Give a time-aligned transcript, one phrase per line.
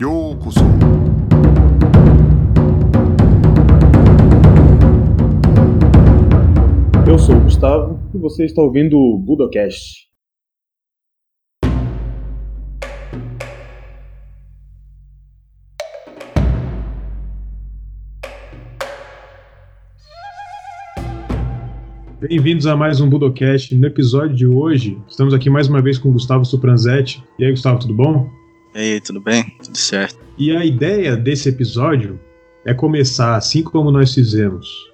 [0.00, 0.60] ようこそ
[7.06, 10.08] Eu sou o Gustavo e você está ouvindo o Budocast.
[22.20, 23.74] Bem-vindos a mais um Budocast.
[23.76, 27.22] No episódio de hoje, estamos aqui mais uma vez com o Gustavo Supranzetti.
[27.38, 28.37] E aí, Gustavo, tudo bom?
[28.73, 29.45] E aí, tudo bem?
[29.63, 30.19] Tudo certo.
[30.37, 32.19] E a ideia desse episódio
[32.65, 34.89] é começar, assim como nós fizemos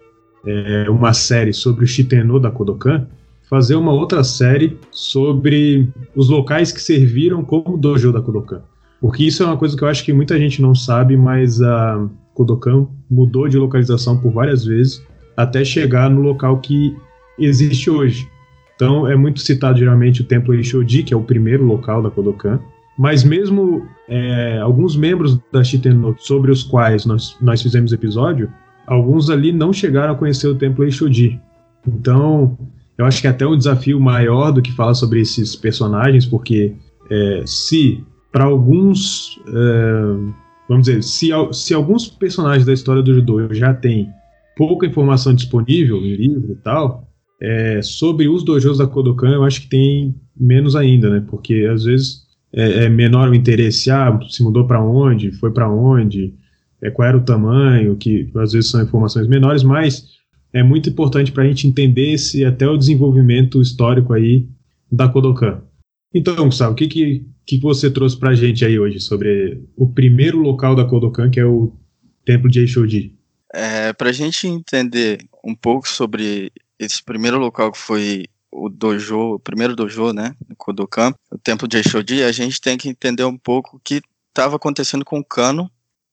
[0.46, 3.08] é, uma série sobre o Shitenno da Kodokan,
[3.50, 8.62] fazer uma outra série sobre os locais que serviram como dojo da Kodokan.
[9.02, 12.08] Porque isso é uma coisa que eu acho que muita gente não sabe, mas a
[12.34, 15.04] Kodokan mudou de localização por várias vezes
[15.36, 16.96] até chegar no local que
[17.38, 18.28] existe hoje.
[18.76, 22.60] Então é muito citado geralmente o Templo Ishoji, que é o primeiro local da Kodokan,
[22.98, 28.52] mas mesmo é, alguns membros da Shitenno sobre os quais nós, nós fizemos episódio,
[28.88, 31.40] alguns ali não chegaram a conhecer o Templo Ishoji.
[31.88, 32.58] Então,
[32.98, 36.74] eu acho que é até um desafio maior do que falar sobre esses personagens, porque
[37.10, 40.02] é, se para alguns, é,
[40.68, 44.10] vamos dizer, se, se alguns personagens da história do judô já têm
[44.58, 47.08] pouca informação disponível em livro e tal,
[47.42, 51.24] é, sobre os dojos da Kodokan eu acho que tem menos ainda, né?
[51.28, 52.25] Porque às vezes
[52.56, 56.34] é, é menor o interesse, ah, se mudou para onde, foi para onde,
[56.82, 60.16] é, qual era o tamanho, que às vezes são informações menores, mas
[60.54, 64.48] é muito importante para a gente entender esse até o desenvolvimento histórico aí
[64.90, 65.62] da Kodokan.
[66.14, 69.86] Então, Gustavo, o que, que, que você trouxe para a gente aí hoje sobre o
[69.86, 71.74] primeiro local da Kodokan, que é o
[72.24, 73.14] Templo de Eishoji?
[73.54, 78.26] É, para a gente entender um pouco sobre esse primeiro local que foi
[78.56, 82.78] o dojo, o primeiro dojo, né, no Kodokan, o templo de Eishoji, a gente tem
[82.78, 85.70] que entender um pouco o que estava acontecendo com o Kano,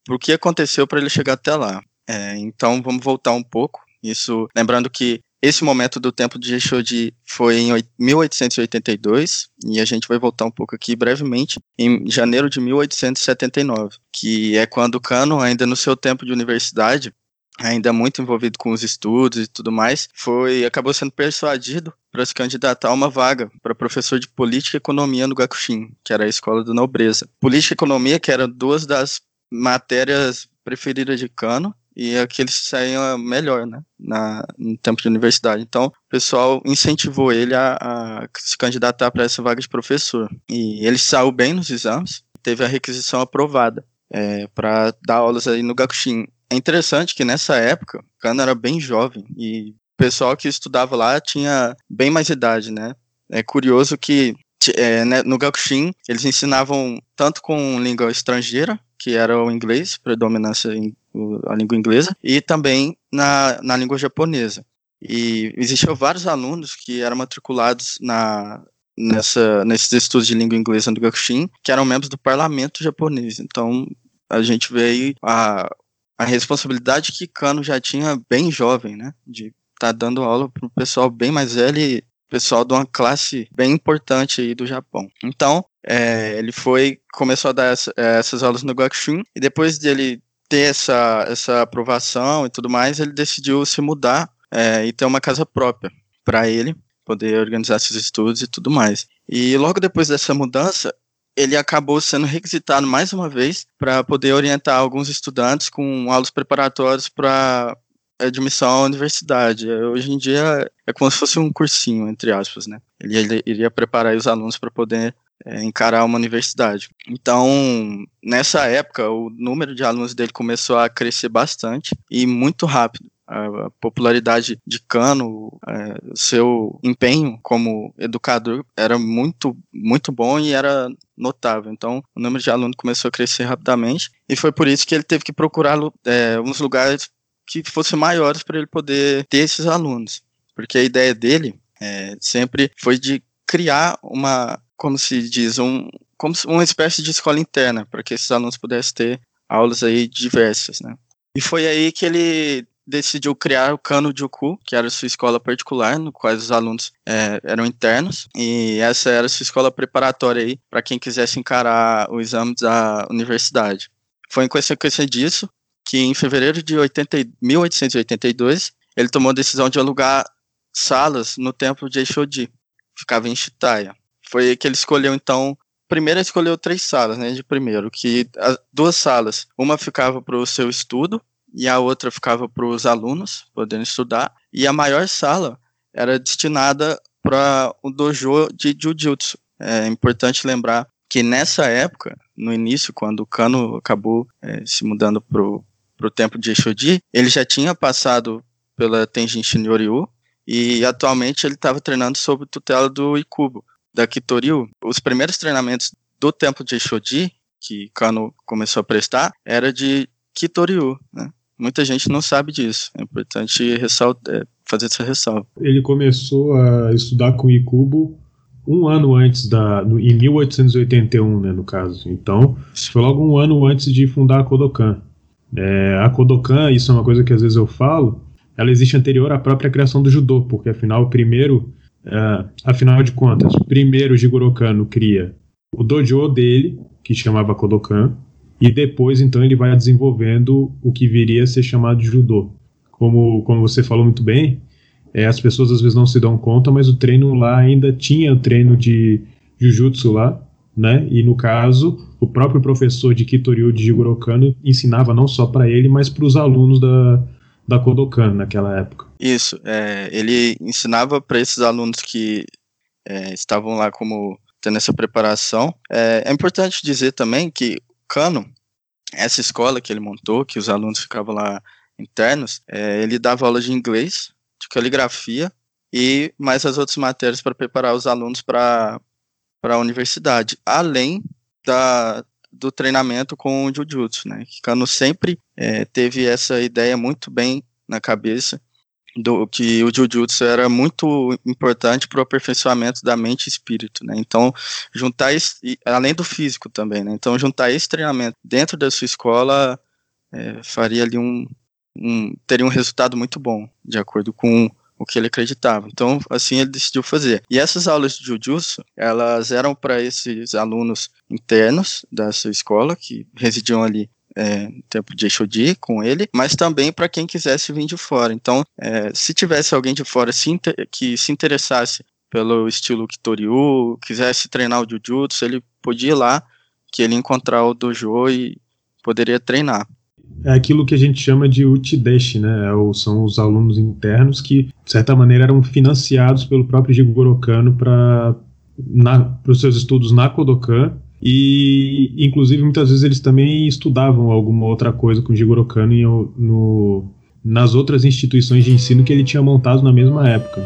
[0.09, 1.81] o que aconteceu para ele chegar até lá.
[2.09, 3.81] É, então vamos voltar um pouco.
[4.03, 10.07] Isso, lembrando que esse momento do templo de Eishoji foi em 1882 e a gente
[10.07, 15.67] vai voltar um pouco aqui brevemente em janeiro de 1879, que é quando Kano, ainda
[15.67, 17.13] no seu tempo de universidade,
[17.59, 22.35] ainda muito envolvido com os estudos e tudo mais, foi acabou sendo persuadido para se
[22.35, 26.29] candidatar a uma vaga para professor de política e economia no Gakushin, que era a
[26.29, 27.29] escola da nobreza.
[27.41, 29.21] Política e economia, que eram duas das
[29.51, 35.09] matérias preferidas de Kano, e é que ele saía melhor, né, na, no tempo de
[35.09, 35.63] universidade.
[35.63, 40.31] Então, o pessoal incentivou ele a, a se candidatar para essa vaga de professor.
[40.49, 45.63] E ele saiu bem nos exames, teve a requisição aprovada é, para dar aulas aí
[45.63, 46.27] no Gakushin.
[46.53, 51.19] É interessante que nessa época, Kano era bem jovem e o pessoal que estudava lá
[51.19, 52.95] tinha bem mais idade, né?
[53.31, 54.37] É curioso que
[54.77, 60.69] é, né, no Gakushin eles ensinavam tanto com língua estrangeira, que era o inglês, predominância
[60.75, 60.95] em,
[61.47, 64.63] a língua inglesa, e também na, na língua japonesa.
[65.01, 68.63] E existiam vários alunos que eram matriculados na,
[68.95, 73.41] nessa, nesses estudos de língua inglesa no Gakushin, que eram membros do parlamento japonês.
[73.41, 73.87] Então,
[74.29, 75.69] a gente vê aí a,
[76.23, 79.13] a responsabilidade que Kano já tinha bem jovem, né?
[79.27, 82.87] De estar tá dando aula para um pessoal bem mais velho e pessoal de uma
[82.87, 85.09] classe bem importante aí do Japão.
[85.23, 89.79] Então, é, ele foi, começou a dar essa, é, essas aulas no Gakushin, e depois
[89.79, 95.05] dele ter essa, essa aprovação e tudo mais, ele decidiu se mudar é, e ter
[95.05, 95.91] uma casa própria
[96.25, 99.07] para ele, poder organizar seus estudos e tudo mais.
[99.29, 100.95] E logo depois dessa mudança,
[101.37, 107.09] ele acabou sendo requisitado mais uma vez para poder orientar alguns estudantes com aulas preparatórias
[107.09, 107.77] para
[108.19, 109.69] admissão à universidade.
[109.69, 112.81] Hoje em dia é como se fosse um cursinho, entre aspas, né?
[113.01, 116.89] Ele, ele iria preparar os alunos para poder é, encarar uma universidade.
[117.09, 123.12] Então, nessa época, o número de alunos dele começou a crescer bastante e muito rápido
[123.33, 130.89] a popularidade de Cano, é, seu empenho como educador era muito, muito bom e era
[131.17, 131.73] notável.
[131.73, 135.03] Então, o número de alunos começou a crescer rapidamente e foi por isso que ele
[135.03, 137.11] teve que procurar é, uns lugares
[137.47, 140.23] que fossem maiores para ele poder ter esses alunos.
[140.55, 145.89] Porque a ideia dele é, sempre foi de criar uma, como se diz, um,
[146.19, 150.81] como uma espécie de escola interna para que esses alunos pudessem ter aulas aí diversas,
[150.81, 150.97] né?
[151.35, 155.99] E foi aí que ele decidiu criar o Kano Juku, que era sua escola particular,
[155.99, 160.83] no qual os alunos é, eram internos, e essa era sua escola preparatória aí para
[160.83, 163.91] quem quisesse encarar o exame da universidade.
[164.31, 165.49] Foi em consequência disso
[165.85, 170.25] que em fevereiro de 80, 1882 ele tomou a decisão de alugar
[170.73, 172.49] salas no templo de Eishoji,
[172.97, 173.95] ficava em Shitaya.
[174.29, 175.57] Foi que ele escolheu então
[175.93, 180.47] primeiro escolheu três salas, né, de primeiro, que as duas salas, uma ficava para o
[180.47, 181.21] seu estudo
[181.55, 185.59] e a outra ficava para os alunos poderem estudar, e a maior sala
[185.95, 189.39] era destinada para o dojo de jiu-jitsu.
[189.61, 195.21] É importante lembrar que nessa época, no início, quando o Kano acabou é, se mudando
[195.21, 198.43] para o tempo de Shoji, ele já tinha passado
[198.75, 200.09] pela Tenjin Shinryu
[200.47, 204.69] e atualmente ele estava treinando sob tutela do Ikubo, da Kitoryu.
[204.83, 210.99] Os primeiros treinamentos do tempo de Shoji, que Kano começou a prestar, era de Kitoryu,
[211.13, 211.31] né?
[211.63, 212.91] Muita gente não sabe disso.
[212.99, 215.47] É importante ressaltar, é, fazer essa ressalva.
[215.61, 218.19] Ele começou a estudar com Ikubo
[218.67, 219.85] um ano antes da.
[219.85, 222.09] Em 1881, né, no caso.
[222.11, 225.01] Então, foi logo um ano antes de fundar a Kodokan.
[225.57, 228.21] É, a Kodokan, isso é uma coisa que às vezes eu falo,
[228.57, 231.73] ela existe anterior à própria criação do judô, porque afinal, primeiro,
[232.05, 235.33] é, afinal de contas, primeiro Jigoro Kano cria
[235.77, 238.17] o dojo dele, que chamava Kodokan,
[238.63, 242.53] e depois então ele vai desenvolvendo o que viria a ser chamado de judô.
[242.93, 244.63] Como, como você falou muito bem,
[245.13, 248.33] é, as pessoas às vezes não se dão conta, mas o treino lá ainda tinha
[248.33, 249.21] o treino de
[249.59, 250.41] jujutsu lá,
[250.77, 251.05] né?
[251.11, 255.69] E no caso, o próprio professor de Kitoryu de Jigoro Kano ensinava não só para
[255.69, 257.21] ele, mas para os alunos da,
[257.67, 259.07] da Kodokan naquela época.
[259.19, 262.45] Isso, é, ele ensinava para esses alunos que
[263.05, 265.75] é, estavam lá como tendo essa preparação.
[265.91, 267.77] É, é importante dizer também que
[268.13, 268.45] Kano,
[269.13, 271.63] essa escola que ele montou, que os alunos ficavam lá
[271.99, 275.53] internos, é, ele dava aula de inglês, de caligrafia
[275.93, 279.01] e mais as outras matérias para preparar os alunos para
[279.63, 281.23] a universidade, além
[281.65, 284.45] da, do treinamento com o Jujutsu, né?
[284.63, 288.61] Kano sempre é, teve essa ideia muito bem na cabeça
[289.17, 294.15] do que o jiu-jitsu era muito importante para o aperfeiçoamento da mente e espírito, né?
[294.17, 294.53] Então,
[294.95, 297.13] juntar esse, além do físico também, né?
[297.13, 299.79] Então, juntar esse treinamento dentro da sua escola
[300.33, 301.47] é, faria ali um,
[301.97, 305.89] um, teria um resultado muito bom, de acordo com o que ele acreditava.
[305.89, 307.43] Então, assim ele decidiu fazer.
[307.51, 313.27] E essas aulas de jiu-jitsu, elas eram para esses alunos internos da sua escola que
[313.37, 317.97] residiam ali é, tempo de Exodi com ele, mas também para quem quisesse vir de
[317.97, 318.33] fora.
[318.33, 320.59] Então, é, se tivesse alguém de fora se
[320.91, 326.43] que se interessasse pelo estilo Kitoryu, quisesse treinar o Jujutsu, ele podia ir lá,
[326.91, 328.57] que ele encontrar o dojo e
[329.03, 329.87] poderia treinar.
[330.45, 332.69] É aquilo que a gente chama de Utideshi, né?
[332.69, 337.75] É são os alunos internos que, de certa maneira, eram financiados pelo próprio Jigoro Kano
[337.77, 338.35] para
[339.47, 345.23] os seus estudos na Kodokan e, inclusive, muitas vezes eles também estudavam alguma outra coisa
[345.23, 347.05] com o Jigoro Kano no,
[347.45, 350.61] nas outras instituições de ensino que ele tinha montado na mesma época.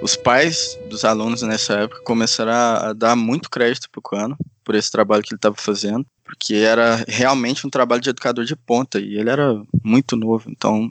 [0.00, 4.34] Os pais dos alunos nessa época começaram a dar muito crédito pro Kano
[4.64, 8.56] por esse trabalho que ele estava fazendo porque era realmente um trabalho de educador de
[8.56, 10.90] ponta e ele era muito novo, então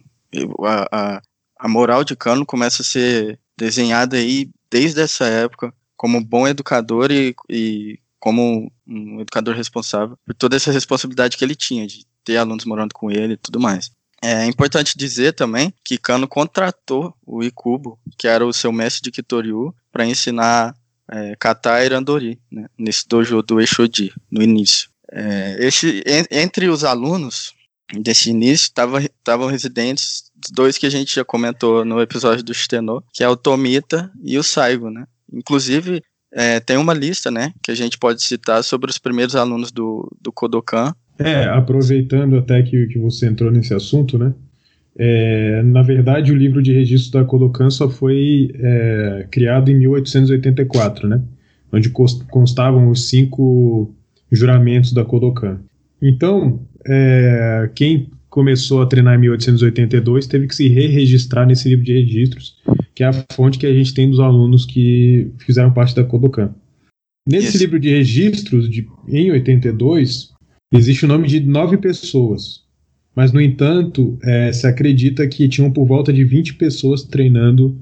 [0.65, 1.21] a, a,
[1.59, 7.11] a moral de Cano começa a ser desenhada aí desde essa época como bom educador
[7.11, 12.37] e, e como um educador responsável por toda essa responsabilidade que ele tinha de ter
[12.37, 13.91] alunos morando com ele e tudo mais.
[14.21, 19.11] É importante dizer também que Kano contratou o Ikubo, que era o seu mestre de
[19.11, 20.73] Kitoryu, para ensinar
[21.11, 24.92] é, kata e randori, né, nesse dojo do Eshoji, no início.
[25.15, 27.53] É, esse, entre os alunos
[27.99, 33.23] desse início estavam residentes dois que a gente já comentou no episódio do Shitenô, que
[33.23, 35.05] é o Tomita e o Saigo, né?
[35.31, 36.01] Inclusive,
[36.33, 40.11] é, tem uma lista, né, que a gente pode citar sobre os primeiros alunos do,
[40.19, 40.93] do Kodokan.
[41.19, 44.33] É, aproveitando até que, que você entrou nesse assunto, né,
[44.97, 51.07] é, na verdade o livro de registro da Kodokan só foi é, criado em 1884,
[51.07, 51.21] né,
[51.71, 53.93] onde constavam os cinco
[54.33, 55.59] juramentos da Kodokan.
[56.01, 61.93] Então, é, quem começou a treinar em 1882 teve que se re-registrar nesse livro de
[61.93, 62.57] registros,
[62.95, 66.53] que é a fonte que a gente tem dos alunos que fizeram parte da Kodokan.
[67.27, 70.33] Nesse livro de registros, de, em 82,
[70.73, 72.63] existe o nome de nove pessoas.
[73.15, 77.77] Mas, no entanto, é, se acredita que tinham por volta de 20 pessoas treinando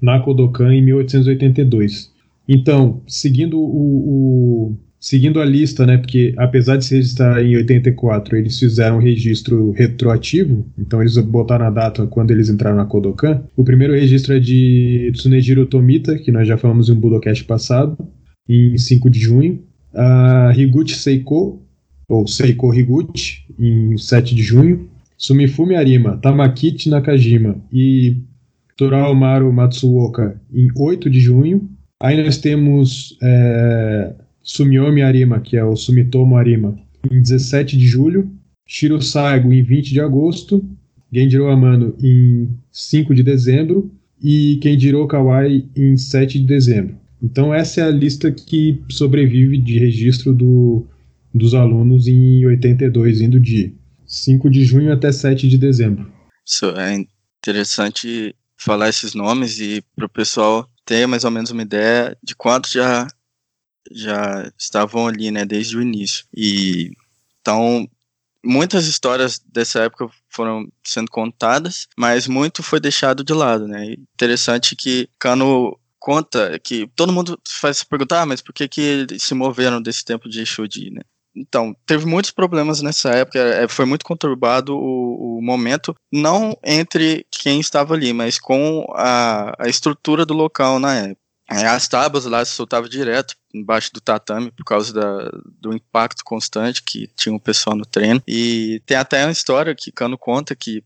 [0.00, 2.12] na Kodokan em 1882.
[2.46, 4.76] Então, seguindo o, o
[5.06, 9.70] seguindo a lista, né, porque apesar de se registrar em 84, eles fizeram um registro
[9.70, 13.44] retroativo, então eles botaram a data quando eles entraram na Kodokan.
[13.56, 17.96] O primeiro registro é de Tsunejiro Tomita, que nós já falamos em um Budocast passado,
[18.48, 19.62] em 5 de junho.
[19.94, 21.62] A Higuchi Seiko,
[22.08, 24.88] ou Seiko Higuchi, em 7 de junho.
[25.16, 28.16] Sumifumi Arima, Tamakichi Nakajima e
[28.76, 31.70] Toraomaru Matsuoka em 8 de junho.
[32.02, 34.12] Aí nós temos é,
[34.46, 36.78] Sumiomi Arima, que é o Sumitomo Arima,
[37.10, 38.30] em 17 de julho.
[38.64, 40.64] Shiro Saigo em 20 de agosto.
[41.12, 43.90] Genjiro Amano em 5 de dezembro.
[44.22, 46.96] E Kenjiro Kawai em 7 de dezembro.
[47.20, 50.86] Então essa é a lista que sobrevive de registro do,
[51.34, 53.74] dos alunos em 82, indo de
[54.06, 56.10] 5 de junho até 7 de dezembro.
[56.46, 61.62] Isso é interessante falar esses nomes e para o pessoal ter mais ou menos uma
[61.62, 63.08] ideia de quantos já
[63.92, 66.24] já estavam ali, né, desde o início.
[66.34, 66.92] E
[67.40, 67.88] então
[68.44, 73.94] muitas histórias dessa época foram sendo contadas, mas muito foi deixado de lado, né?
[74.14, 79.06] Interessante que Kano conta que todo mundo faz se perguntar, ah, mas por que que
[79.18, 81.02] se moveram desse tempo de Shodi, né?
[81.34, 87.26] Então, teve muitos problemas nessa época, é, foi muito conturbado o, o, momento, não entre
[87.30, 91.20] quem estava ali, mas com a, a estrutura do local na época.
[91.48, 96.82] As tábuas lá se soltavam direto embaixo do tatame por causa da, do impacto constante
[96.82, 98.22] que tinha o pessoal no treino.
[98.26, 100.82] E tem até uma história que Cano conta que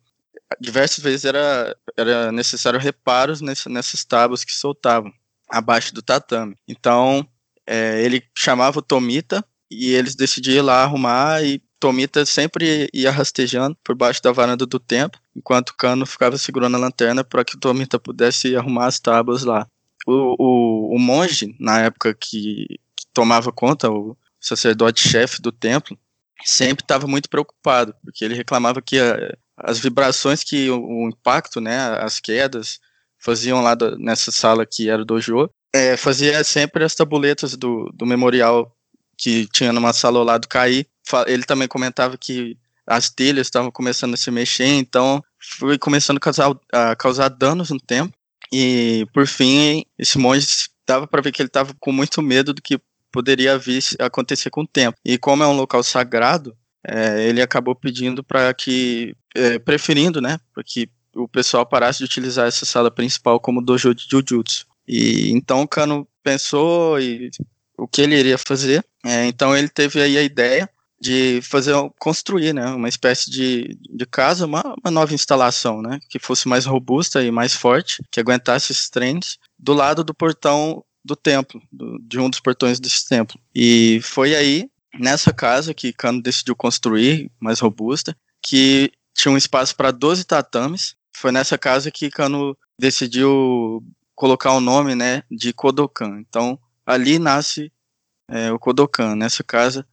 [0.61, 5.13] diversas vezes era, era necessário reparos nessa, nessas tábuas que soltavam
[5.49, 6.57] abaixo do tatame.
[6.67, 7.27] Então,
[7.67, 13.11] é, ele chamava o Tomita e eles decidiam ir lá arrumar e Tomita sempre ia
[13.11, 17.57] rastejando por baixo da varanda do templo, enquanto Cano ficava segurando a lanterna para que
[17.57, 19.67] o Tomita pudesse arrumar as tábuas lá.
[20.11, 25.97] O, o, o monge, na época que, que tomava conta, o sacerdote-chefe do templo,
[26.45, 31.61] sempre estava muito preocupado, porque ele reclamava que a, as vibrações que o, o, impacto,
[31.61, 32.81] né, as quedas,
[33.19, 37.91] faziam lá do, nessa sala que era o dojo, é, fazia sempre as tabuletas do,
[37.95, 38.75] do memorial
[39.17, 40.89] que tinha numa sala ao lado cair.
[41.27, 46.21] Ele também comentava que as telhas estavam começando a se mexer, então foi começando a
[46.21, 48.17] causar, a causar danos no tempo.
[48.53, 50.47] E por fim, esse monge
[50.87, 52.81] dava para ver que ele estava com muito medo do que
[53.13, 54.99] poderia vir acontecer com o tempo.
[55.05, 60.39] E como é um local sagrado, é, ele acabou pedindo para que, é, preferindo, né,
[60.55, 64.67] para que o pessoal parasse de utilizar essa sala principal como dojo de Jujutsu.
[64.87, 67.31] E então o Kano pensou e
[67.77, 68.85] o que ele iria fazer.
[69.05, 70.69] É, então ele teve aí a ideia
[71.01, 76.19] de fazer construir, né, uma espécie de, de casa, uma, uma nova instalação, né, que
[76.19, 81.17] fosse mais robusta e mais forte, que aguentasse esses trens, do lado do portão do
[81.17, 83.41] templo, do, de um dos portões desse templo.
[83.55, 89.75] E foi aí nessa casa que Kano decidiu construir, mais robusta, que tinha um espaço
[89.75, 90.95] para 12 tatames.
[91.15, 93.83] Foi nessa casa que Kano decidiu
[94.15, 96.21] colocar o nome, né, de Kodokan.
[96.21, 97.73] Então ali nasce
[98.29, 99.87] é, o Kodokan, nessa casa,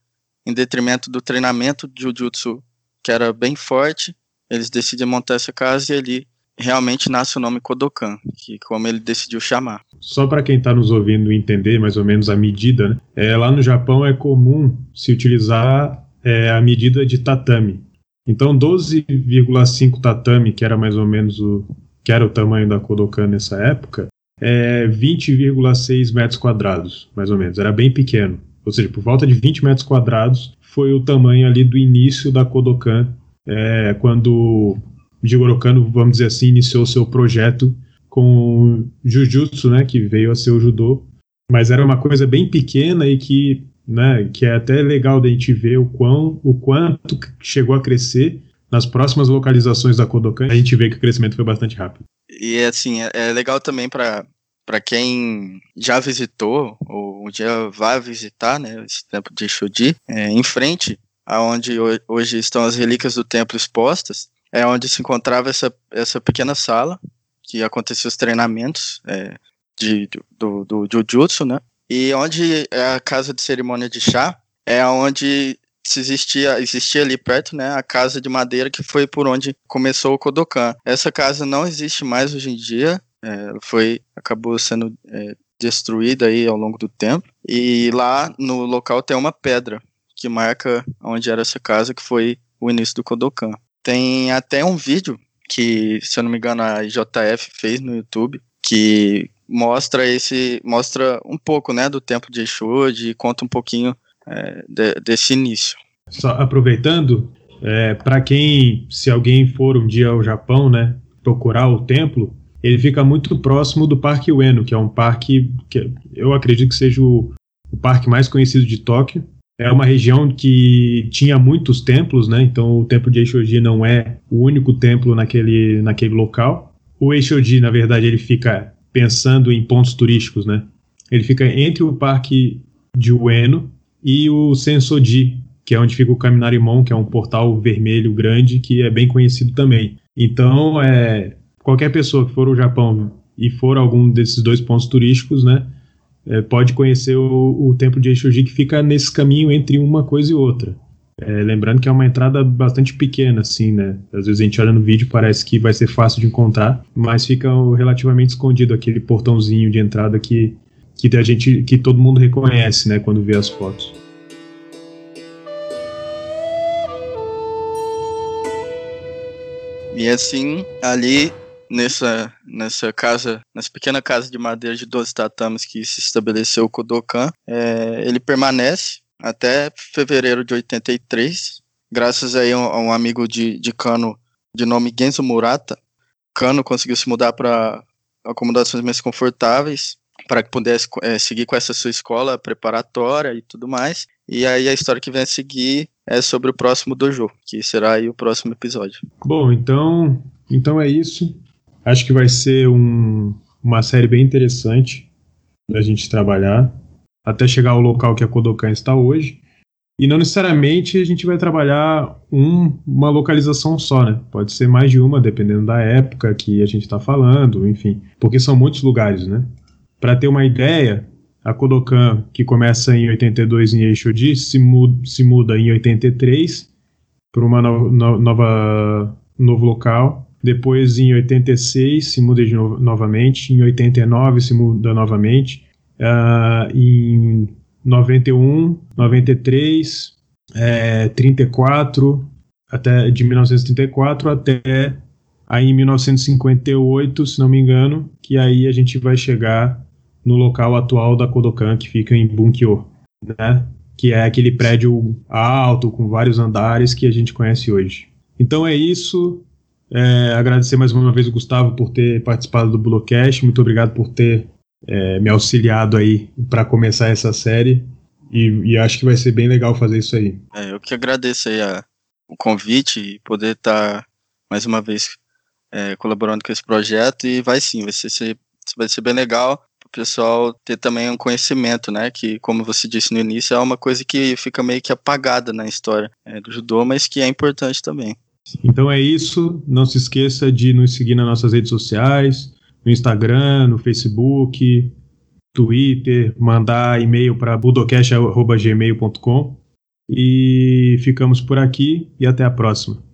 [0.48, 2.64] em detrimento do treinamento de Jujutsu,
[3.04, 4.16] que era bem forte,
[4.50, 6.28] eles decidem montar essa casa e ali
[6.58, 9.82] realmente nasce o nome Kodokan, que como ele decidiu chamar.
[10.00, 12.98] Só para quem está nos ouvindo entender mais ou menos a medida, né?
[13.14, 17.84] é, lá no Japão é comum se utilizar é, a medida de tatame.
[18.26, 21.66] Então 12,5 tatame, que era mais ou menos o
[22.06, 24.08] que era o tamanho da Kodokan nessa época,
[24.40, 27.60] é 20,6 metros quadrados, mais ou menos.
[27.60, 28.40] Era bem pequeno.
[28.68, 32.44] Ou seja, por volta de 20 metros quadrados foi o tamanho ali do início da
[32.44, 33.08] Kodokan,
[33.48, 34.78] é, quando
[35.24, 37.74] Jigoro Kano, vamos dizer assim, iniciou seu projeto
[38.10, 41.06] com Jujutsu, né, que veio a ser o judô,
[41.50, 45.54] mas era uma coisa bem pequena e que, né, que é até legal da gente
[45.54, 50.48] ver o quão, o quanto chegou a crescer nas próximas localizações da Kodokan.
[50.48, 52.04] A gente vê que o crescimento foi bastante rápido.
[52.30, 54.26] E assim, é, é legal também para
[54.68, 60.30] para quem já visitou ou um dia vai visitar, né, esse templo de Shodi, é,
[60.30, 65.74] em frente aonde hoje estão as relíquias do templo expostas, é onde se encontrava essa,
[65.90, 67.00] essa pequena sala
[67.42, 69.36] que acontecia os treinamentos é,
[69.80, 71.60] de, do, do Jujutsu, né?
[71.90, 77.18] E onde é a casa de cerimônia de chá é onde se existia, existia ali
[77.18, 80.76] perto, né, a casa de madeira que foi por onde começou o Kodokan.
[80.84, 86.48] Essa casa não existe mais hoje em dia, é, foi acabou sendo é, destruída aí
[86.48, 87.28] ao longo do tempo.
[87.48, 89.82] E lá no local tem uma pedra
[90.16, 93.52] que marca onde era essa casa, que foi o início do Kodokan.
[93.84, 95.20] Tem até um vídeo
[95.50, 101.22] que, se eu não me engano, a JF fez no YouTube, que mostra esse mostra
[101.26, 103.96] um pouco né do tempo de Exode e conta um pouquinho
[104.28, 105.78] é, de, desse início
[106.10, 107.32] só aproveitando
[107.62, 112.78] é, para quem se alguém for um dia ao Japão né procurar o templo ele
[112.78, 117.02] fica muito próximo do Parque Ueno que é um parque que eu acredito que seja
[117.02, 117.34] o,
[117.72, 119.24] o parque mais conhecido de Tóquio
[119.60, 122.42] é uma região que tinha muitos templos, né?
[122.44, 126.76] Então o templo de Eishoji não é o único templo naquele, naquele local.
[127.00, 130.64] O Eishoji, na verdade, ele fica pensando em pontos turísticos, né?
[131.12, 132.62] Ele fica entre o parque
[132.96, 133.72] de Ueno
[134.04, 138.60] e o Sensoji, que é onde fica o Kaminarimon, que é um portal vermelho grande
[138.60, 139.98] que é bem conhecido também.
[140.16, 141.36] Então, é,
[141.68, 145.66] qualquer pessoa que for ao Japão e for a algum desses dois pontos turísticos, né,
[146.26, 150.32] é, pode conhecer o, o templo de Eishoji que fica nesse caminho entre uma coisa
[150.32, 150.74] e outra.
[151.20, 153.98] É, lembrando que é uma entrada bastante pequena, assim, né?
[154.14, 157.26] Às vezes a gente olha no vídeo parece que vai ser fácil de encontrar, mas
[157.26, 160.56] fica relativamente escondido aquele portãozinho de entrada que,
[160.96, 162.98] que a gente, que todo mundo reconhece, né?
[162.98, 163.94] Quando vê as fotos.
[169.98, 171.34] E assim, ali
[171.70, 177.32] nessa, nessa casa, nessa pequena casa de madeira de 12 tatames que se estabeleceu Kodokan,
[177.48, 184.18] é, ele permanece até fevereiro de 83, graças aí a um, amigo de, de Kano
[184.56, 185.78] de nome Genzo Murata.
[186.34, 187.84] Kano conseguiu se mudar para
[188.24, 189.98] acomodações mais confortáveis
[190.28, 194.08] para que pudesse é, seguir com essa sua escola preparatória e tudo mais.
[194.28, 197.94] E aí a história que vem a seguir é sobre o próximo dojo, que será
[197.94, 199.00] aí o próximo episódio.
[199.26, 201.36] Bom, então, então é isso.
[201.88, 205.10] Acho que vai ser um, uma série bem interessante
[205.72, 206.70] da gente trabalhar
[207.26, 209.40] até chegar ao local que a Kodokan está hoje.
[209.98, 214.20] E não necessariamente a gente vai trabalhar um, uma localização só, né?
[214.30, 218.38] Pode ser mais de uma, dependendo da época que a gente está falando, enfim, porque
[218.38, 219.46] são muitos lugares, né?
[219.98, 221.08] Para ter uma ideia,
[221.42, 226.70] a Kodokan, que começa em 82 em Eishoji, se muda, se muda em 83
[227.32, 233.54] para uma no, no, novo local depois, em 86, se muda de no novamente.
[233.54, 235.66] Em 89, se muda novamente.
[236.00, 237.50] Uh, em
[237.84, 240.14] 91, 93,
[240.56, 242.26] é, 34,
[242.72, 244.96] até, de 1934 até
[245.46, 249.86] aí em 1958, se não me engano, que aí a gente vai chegar
[250.24, 252.86] no local atual da Kodokan, que fica em Bunkyo,
[253.38, 253.66] né?
[253.98, 258.08] Que é aquele prédio alto, com vários andares que a gente conhece hoje.
[258.40, 259.44] Então é isso.
[259.92, 263.44] É, agradecer mais uma vez o Gustavo por ter participado do Bulocast.
[263.44, 264.48] Muito obrigado por ter
[264.88, 267.86] é, me auxiliado aí para começar essa série.
[268.32, 270.38] E, e, acho que vai ser bem legal fazer isso aí.
[270.54, 271.84] É, eu que agradeço aí a,
[272.28, 274.06] o convite e poder estar tá,
[274.52, 275.18] mais uma vez
[275.72, 277.26] é, colaborando com esse projeto.
[277.26, 278.38] E vai sim, vai ser,
[278.76, 282.12] vai ser bem legal o pessoal ter também um conhecimento, né?
[282.12, 285.66] Que, como você disse no início, é uma coisa que fica meio que apagada na
[285.66, 288.16] história é, do judô, mas que é importante também.
[288.64, 289.64] Então é isso.
[289.68, 292.54] Não se esqueça de nos seguir nas nossas redes sociais,
[292.86, 294.92] no Instagram, no Facebook,
[295.54, 299.58] Twitter, mandar e-mail para budocast.gmail.com.
[300.10, 303.07] E ficamos por aqui e até a próxima.